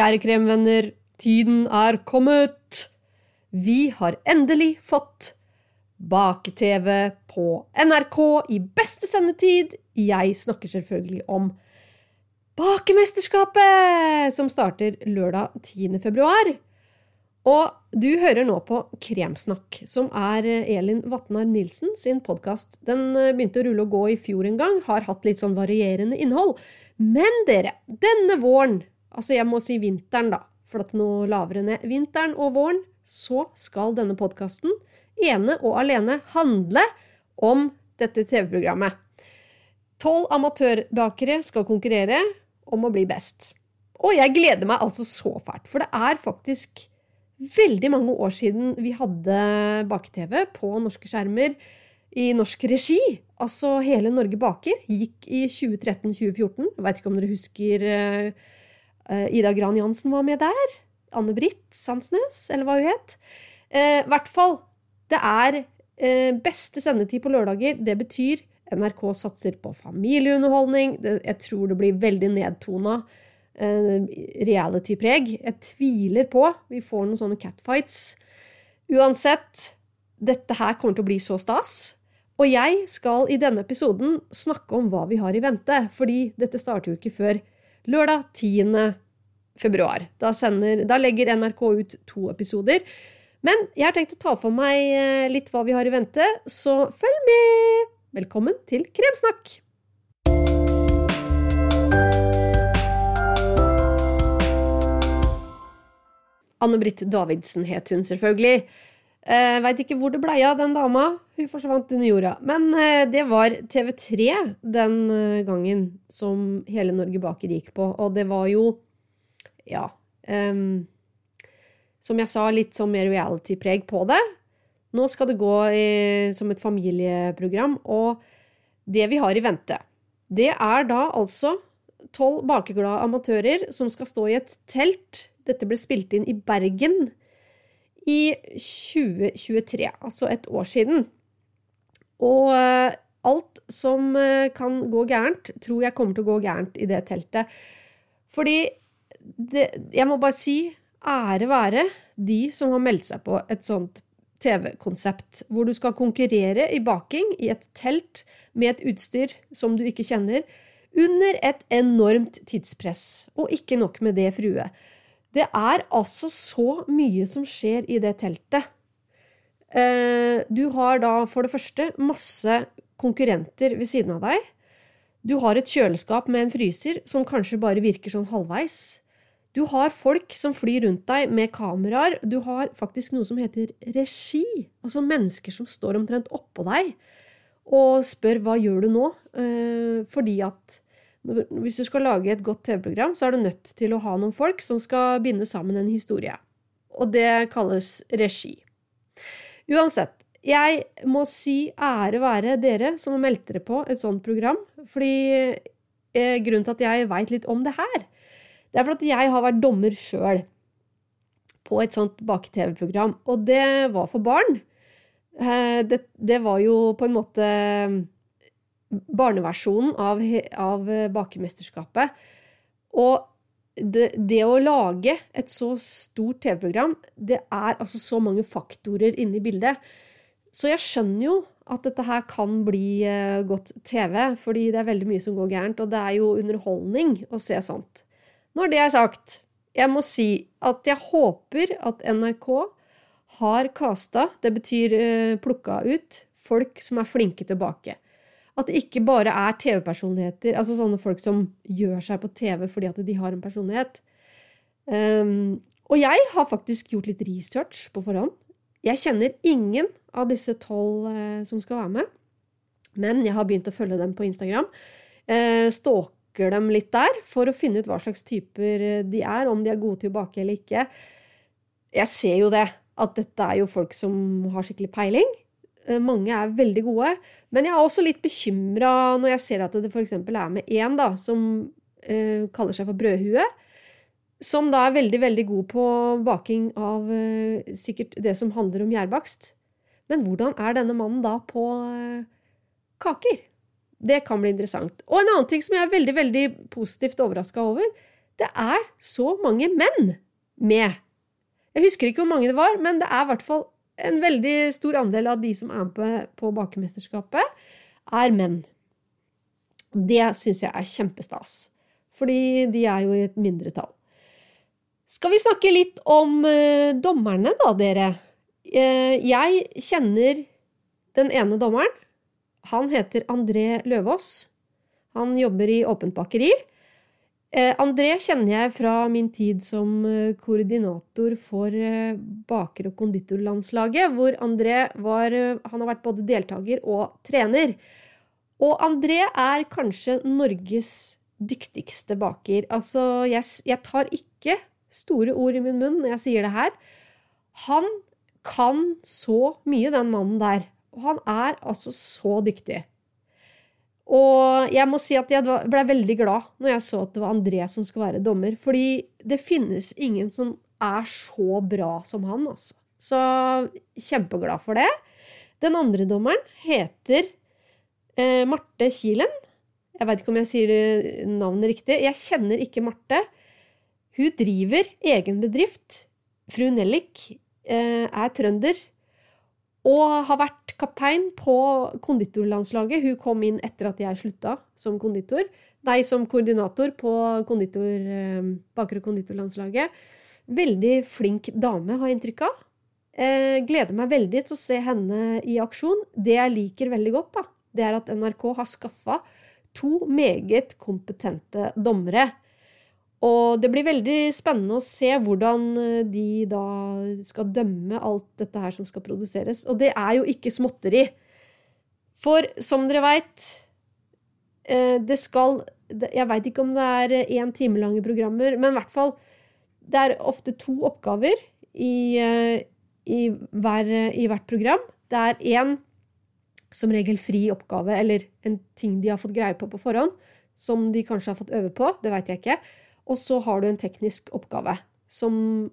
[0.00, 0.86] Kjære kremvenner,
[1.20, 2.86] tiden er kommet!
[3.52, 5.34] Vi har endelig fått
[6.00, 8.16] bake-TV på NRK
[8.48, 9.74] i beste sendetid.
[9.92, 11.50] Jeg snakker selvfølgelig om
[12.56, 16.00] Bakemesterskapet, som starter lørdag 10.
[16.00, 16.48] februar.
[17.44, 22.78] Og du hører nå på Kremsnakk, som er Elin Vatnar Nilsen sin podkast.
[22.88, 26.16] Den begynte å rulle og gå i fjor en gang, har hatt litt sånn varierende
[26.16, 26.56] innhold.
[26.96, 28.80] Men dere, denne våren,
[29.10, 33.48] altså jeg må si vinteren, da, for at nå lavere ned vinteren og våren, så
[33.58, 34.72] skal denne podkasten
[35.20, 36.84] ene og alene handle
[37.42, 37.68] om
[38.00, 38.94] dette TV-programmet.
[40.00, 42.20] Tolv amatørbakere skal konkurrere
[42.70, 43.52] om å bli best.
[44.00, 46.86] Og jeg gleder meg altså så fælt, for det er faktisk
[47.40, 49.36] veldig mange år siden vi hadde
[49.90, 51.56] bake-TV på norske skjermer
[52.20, 53.00] i norsk regi.
[53.40, 56.72] Altså Hele Norge baker gikk i 2013-2014.
[56.76, 58.56] Jeg veit ikke om dere husker Uh,
[59.10, 60.74] Ida Gran Jansen var med der.
[61.16, 63.16] Anne-Britt Sandsnes, eller hva hun het.
[63.70, 64.60] I uh, hvert fall.
[65.10, 67.80] Det er uh, beste sendetid på lørdager.
[67.82, 71.00] Det betyr NRK satser på familieunderholdning.
[71.02, 73.00] Jeg tror det blir veldig nedtona
[73.60, 75.32] reality-preg.
[75.34, 78.14] Jeg tviler på vi får noen sånne catfights.
[78.94, 79.72] Uansett,
[80.16, 81.72] dette her kommer til å bli så stas.
[82.40, 86.62] Og jeg skal i denne episoden snakke om hva vi har i vente, fordi dette
[86.62, 87.42] starter jo ikke før
[87.88, 88.92] lørdag 10.
[89.60, 90.04] februar.
[90.20, 92.84] Da, sender, da legger NRK ut to episoder.
[93.46, 96.26] Men jeg har tenkt å ta for meg eh, litt hva vi har i vente,
[96.44, 97.96] så følg med!
[98.20, 99.60] Velkommen til Kremsnakk!
[106.60, 108.66] Anne-Britt Davidsen het hun selvfølgelig.
[109.20, 111.18] Uh, Veit ikke hvor det blei av den dama.
[111.36, 112.34] Hun forsvant under jorda.
[112.46, 114.30] Men uh, det var TV3
[114.64, 117.92] den uh, gangen som Hele Norge Baker gikk på.
[118.00, 118.78] Og det var jo
[119.68, 119.90] Ja.
[120.26, 120.88] Um,
[122.00, 124.20] som jeg sa, litt sånn mer reality-preg på det.
[124.96, 125.88] Nå skal det gå i,
[126.34, 128.22] som et familieprogram, og
[128.88, 129.76] det vi har i vente,
[130.32, 131.58] det er da altså
[132.16, 135.26] tolv bakeglade amatører som skal stå i et telt.
[135.46, 137.10] Dette ble spilt inn i Bergen
[138.08, 141.06] i 2023, altså et år siden.
[142.24, 142.96] Og eh,
[143.28, 147.02] alt som eh, kan gå gærent, tror jeg kommer til å gå gærent i det
[147.08, 147.50] teltet.
[148.32, 148.62] Fordi
[149.20, 150.58] det, jeg må bare si
[151.00, 151.84] ære være
[152.20, 154.02] de som har meldt seg på et sånt
[154.40, 158.24] TV-konsept, hvor du skal konkurrere i baking i et telt
[158.56, 160.46] med et utstyr som du ikke kjenner,
[160.96, 163.28] under et enormt tidspress.
[163.36, 164.64] Og ikke nok med det, frue.
[165.36, 168.66] Det er altså så mye som skjer i det teltet.
[169.70, 172.64] Eh, du har da for det første masse
[173.00, 174.48] konkurrenter ved siden av deg.
[175.22, 179.00] Du har et kjøleskap med en fryser som kanskje bare virker sånn halvveis.
[179.54, 182.18] Du har folk som flyr rundt deg med kameraer.
[182.22, 184.44] Du har faktisk noe som heter regi.
[184.82, 186.94] Altså mennesker som står omtrent oppå deg
[187.70, 189.10] og spør hva gjør du nå?
[189.38, 190.80] Eh, fordi at
[191.24, 194.32] hvis du skal lage et godt TV-program, så er du nødt til å ha noen
[194.34, 196.36] folk som skal binde sammen en historie.
[196.96, 198.56] Og det kalles regi.
[199.70, 204.58] Uansett, jeg må si ære være dere som har meldt dere på et sånt program.
[204.88, 205.12] Fordi
[205.52, 208.06] eh, grunnen til at jeg veit litt om det her,
[208.70, 210.44] det er for at jeg har vært dommer sjøl
[211.68, 213.18] på et sånt bake-TV-program.
[213.28, 214.62] Og det var for barn.
[215.36, 217.50] Eh, det, det var jo på en måte
[218.90, 220.22] barneversjonen av,
[220.58, 222.14] av bakemesterskapet.
[222.98, 223.26] Og
[223.76, 229.38] det, det, å lage et så stort TV-program, det er altså så mange faktorer inne
[229.38, 229.78] i bildet.
[230.52, 231.36] Så jeg skjønner jo
[231.70, 235.52] at dette her kan bli uh, godt TV, fordi det er veldig mye som går
[235.52, 235.82] gærent.
[235.82, 238.02] Og det er jo underholdning å se sånt.
[238.58, 239.40] Når det er sagt,
[239.78, 240.28] jeg må si
[240.66, 242.48] at jeg håper at NRK
[243.40, 247.94] har casta, det betyr uh, plukka ut, folk som er flinke tilbake.
[248.60, 252.90] At det ikke bare er TV-personligheter, altså sånne folk som gjør seg på TV fordi
[252.90, 254.00] at de har en personlighet.
[254.90, 255.60] Um,
[255.90, 258.32] og jeg har faktisk gjort litt research på forhånd.
[258.86, 262.10] Jeg kjenner ingen av disse tolv uh, som skal være med,
[263.00, 264.68] men jeg har begynt å følge dem på Instagram.
[265.30, 269.48] Uh, stalker dem litt der for å finne ut hva slags typer eh, de er,
[269.50, 270.84] om de er gode til å bake eller ikke.
[271.90, 272.68] Jeg ser jo det,
[273.00, 274.14] at dette er jo folk som
[274.54, 275.32] har skikkelig peiling.
[275.90, 277.14] Eh, mange er veldig gode.
[277.54, 280.14] Men jeg er også litt bekymra når jeg ser at det f.eks.
[280.14, 283.44] er med én som uh, kaller seg for Brødhue.
[284.40, 285.86] Som da er veldig, veldig god på
[286.26, 289.54] baking av uh, sikkert det som handler om gjærbakst.
[290.10, 292.22] Men hvordan er denne mannen da på uh,
[293.02, 293.42] kaker?
[294.00, 295.02] Det kan bli interessant.
[295.10, 297.84] Og en annen ting som jeg er veldig, veldig positivt overraska over,
[298.40, 300.14] det er så mange menn
[300.56, 300.96] med.
[301.76, 303.66] Jeg husker ikke hvor mange det var, men det er i hvert fall
[304.06, 306.10] en veldig stor andel av de som er med på,
[306.40, 307.56] på bakemesterskapet,
[308.10, 308.60] er menn.
[309.90, 311.54] Det syns jeg er kjempestas,
[312.16, 313.90] fordi de er jo i et mindretall.
[315.10, 318.12] Skal vi snakke litt om uh, dommerne, da, dere?
[318.70, 320.44] Uh, jeg kjenner
[321.18, 321.90] den ene dommeren.
[322.70, 324.50] Han heter André Løvaas.
[325.18, 326.52] Han jobber i åpent bakeri.
[327.50, 332.14] Eh, André kjenner jeg fra min tid som eh, koordinator for eh,
[332.46, 337.74] baker- og konditorlandslaget, hvor André var har vært både deltaker og trener.
[338.62, 342.68] Og André er kanskje Norges dyktigste baker.
[342.70, 344.60] Altså, jeg, jeg tar ikke
[344.94, 346.70] store ord i min munn når jeg sier det her.
[347.66, 347.88] Han
[348.46, 350.68] kan så mye, den mannen der.
[350.94, 352.84] Og han er altså så dyktig.
[354.10, 357.34] Og jeg må si at jeg ble veldig glad når jeg så at det var
[357.34, 358.56] André som skulle være dommer.
[358.58, 362.74] Fordi det finnes ingen som er så bra som han, altså.
[363.00, 363.18] Så
[363.96, 364.88] kjempeglad for det.
[365.62, 367.24] Den andre dommeren heter
[368.18, 369.30] eh, Marte Kilen.
[369.96, 370.72] Jeg veit ikke om jeg sier
[371.28, 371.96] navnet riktig.
[372.02, 373.22] Jeg kjenner ikke Marte.
[374.16, 376.04] Hun driver egen bedrift.
[376.50, 377.30] Fru Nellik
[377.64, 378.76] eh, er trønder
[379.88, 381.56] og har vært kaptein på
[382.04, 383.04] konditorlandslaget.
[383.04, 385.46] Hun kom inn etter at jeg slutta som konditor.
[385.86, 387.12] Deg som koordinator på
[387.48, 389.88] konditor, eh, og konditorlandslaget.
[390.50, 392.58] Veldig flink dame, har jeg inntrykk av.
[393.12, 396.04] Eh, gleder meg veldig til å se henne i aksjon.
[396.14, 397.42] Det jeg liker veldig godt, da,
[397.72, 399.20] det er at NRK har skaffa
[399.76, 402.30] to meget kompetente dommere.
[403.26, 406.64] Og det blir veldig spennende å se hvordan eh, de da
[407.26, 409.66] skal dømme alt dette her som skal produseres.
[409.68, 411.04] Og det er jo ikke småtteri.
[412.16, 413.50] For som dere veit,
[414.64, 418.76] eh, det skal Jeg veit ikke om det er én time lange programmer, men i
[418.78, 419.16] hvert fall
[419.82, 421.34] Det er ofte to oppgaver
[421.74, 422.62] i, eh,
[423.06, 424.78] i, hver, i hvert program.
[425.10, 425.78] Det er én
[426.70, 430.12] som regel fri oppgave, eller en ting de har fått greie på på forhånd,
[430.54, 431.90] som de kanskje har fått øve på.
[432.02, 432.56] Det veit jeg ikke.
[433.08, 434.76] Og så har du en teknisk oppgave
[435.10, 435.70] som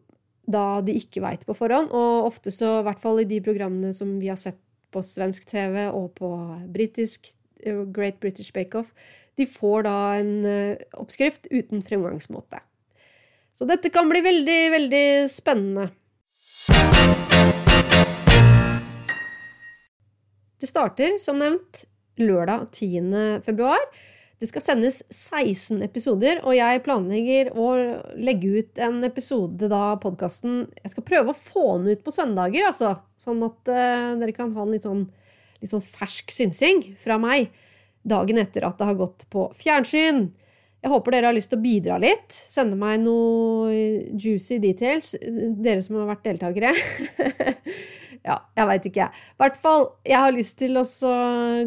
[0.47, 1.91] da de ikke veit på forhånd.
[1.91, 4.59] Og ofte så, i hvert fall i de programmene som vi har sett
[4.93, 6.31] på svensk TV og på
[6.73, 7.27] britisk
[7.63, 8.93] eh, Great British Bake Off,
[9.37, 12.57] de får da en uh, oppskrift uten fremgangsmåte.
[13.57, 15.91] Så dette kan bli veldig, veldig spennende.
[20.57, 21.83] Det starter, som nevnt,
[22.17, 23.41] lørdag 10.
[23.45, 23.81] februar.
[24.37, 27.71] Det skal sendes 16 episoder, og jeg planlegger å
[28.21, 32.67] legge ut en episode da podkasten Jeg skal prøve å få den ut på søndager,
[32.69, 32.99] altså.
[33.17, 35.07] Sånn at uh, dere kan ha en litt sånn,
[35.57, 37.49] litt sånn fersk synsing fra meg
[38.07, 40.27] dagen etter at det har gått på fjernsyn.
[40.85, 42.29] Jeg håper dere har lyst til å bidra litt.
[42.29, 43.73] Sende meg noe
[44.13, 46.75] juicy details, dere som har vært deltakere.
[48.27, 49.25] Ja, jeg veit ikke, jeg.
[49.37, 50.83] I hvert fall, jeg har lyst til å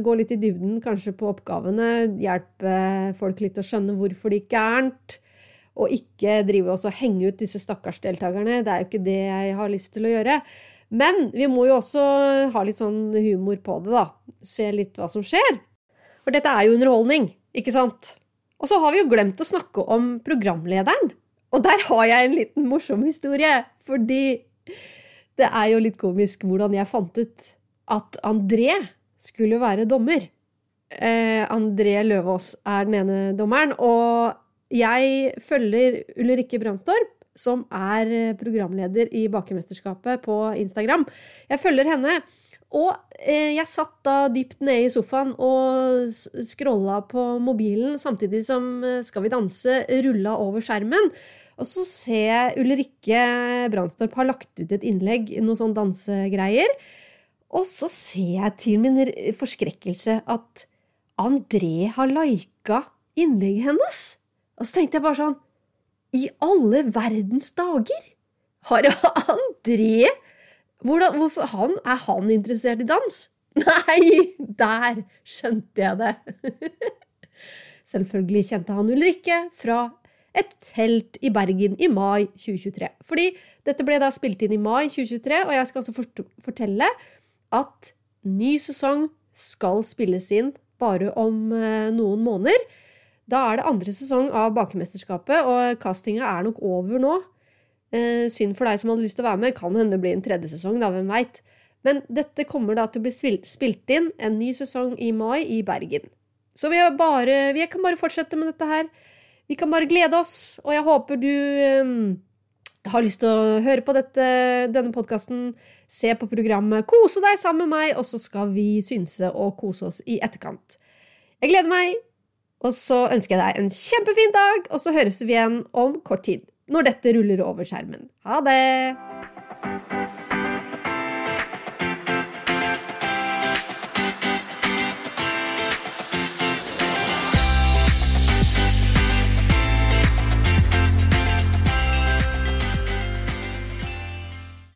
[0.04, 1.88] gå litt i dybden, kanskje på oppgavene.
[2.20, 2.74] Hjelpe
[3.16, 5.16] folk litt å skjønne hvorfor det gikk gærent.
[5.80, 8.60] Og ikke drive og henge ut disse stakkars deltakerne.
[8.66, 10.36] Det er jo ikke det jeg har lyst til å gjøre.
[10.90, 12.04] Men vi må jo også
[12.52, 14.04] ha litt sånn humor på det, da.
[14.44, 15.60] Se litt hva som skjer.
[16.26, 18.16] For dette er jo underholdning, ikke sant?
[18.60, 21.14] Og så har vi jo glemt å snakke om programlederen.
[21.54, 23.62] Og der har jeg en liten morsom historie.
[23.88, 24.42] Fordi
[25.40, 27.46] det er jo litt komisk hvordan jeg fant ut
[27.90, 28.76] at André
[29.20, 30.28] skulle være dommer.
[30.90, 33.74] Eh, André Løvaas er den ene dommeren.
[33.78, 34.36] Og
[34.70, 41.06] jeg følger Ulrikke Brandstorp, som er programleder i Bakemesterskapet på Instagram.
[41.50, 42.20] Jeg følger henne.
[42.70, 46.06] Og eh, jeg satt da dypt nede i sofaen og
[46.46, 51.10] scrolla på mobilen samtidig som eh, Skal vi danse rulla over skjermen.
[51.60, 53.24] Og så ser jeg Ulrikke
[53.72, 56.72] Brandstorp har lagt ut et innlegg, noen sånn dansegreier.
[57.52, 58.96] Og så ser jeg til min
[59.36, 60.64] forskrekkelse at
[61.20, 62.84] André har lika
[63.18, 64.00] innlegget hennes.
[64.56, 65.36] Og så tenkte jeg bare sånn
[66.16, 68.08] I alle verdens dager!
[68.68, 68.84] Har
[69.32, 70.08] André
[70.84, 73.20] hvordan, hvorfor han, Er han interessert i dans?
[73.60, 76.14] Nei, der skjønte jeg det!
[77.92, 79.88] Selvfølgelig kjente han Ulrikke fra
[80.36, 82.90] et telt i Bergen i mai 2023.
[83.06, 83.30] Fordi
[83.66, 86.90] dette ble da spilt inn i mai 2023, og jeg skal altså fortelle
[87.56, 87.92] at
[88.26, 92.62] ny sesong skal spilles inn bare om eh, noen måneder.
[93.30, 97.18] Da er det andre sesong av Bakemesterskapet, og castinga er nok over nå.
[97.90, 99.56] Eh, synd for deg som hadde lyst til å være med.
[99.58, 101.42] Kan hende det blir en tredje sesong, da, hvem veit.
[101.86, 105.60] Men dette kommer da til å bli spilt inn en ny sesong i mai i
[105.66, 106.10] Bergen.
[106.56, 108.90] Så vi, bare, vi kan bare fortsette med dette her.
[109.50, 111.32] Vi kan bare glede oss, og jeg håper du
[111.82, 111.94] um,
[112.86, 114.26] har lyst til å høre på dette,
[114.70, 115.56] denne podkasten,
[115.90, 119.88] se på programmet, kose deg sammen med meg, og så skal vi synse og kose
[119.90, 120.78] oss i etterkant.
[121.42, 121.98] Jeg gleder meg,
[122.62, 126.28] og så ønsker jeg deg en kjempefin dag, og så høres vi igjen om kort
[126.30, 128.06] tid, når dette ruller over skjermen.
[128.28, 129.99] Ha det!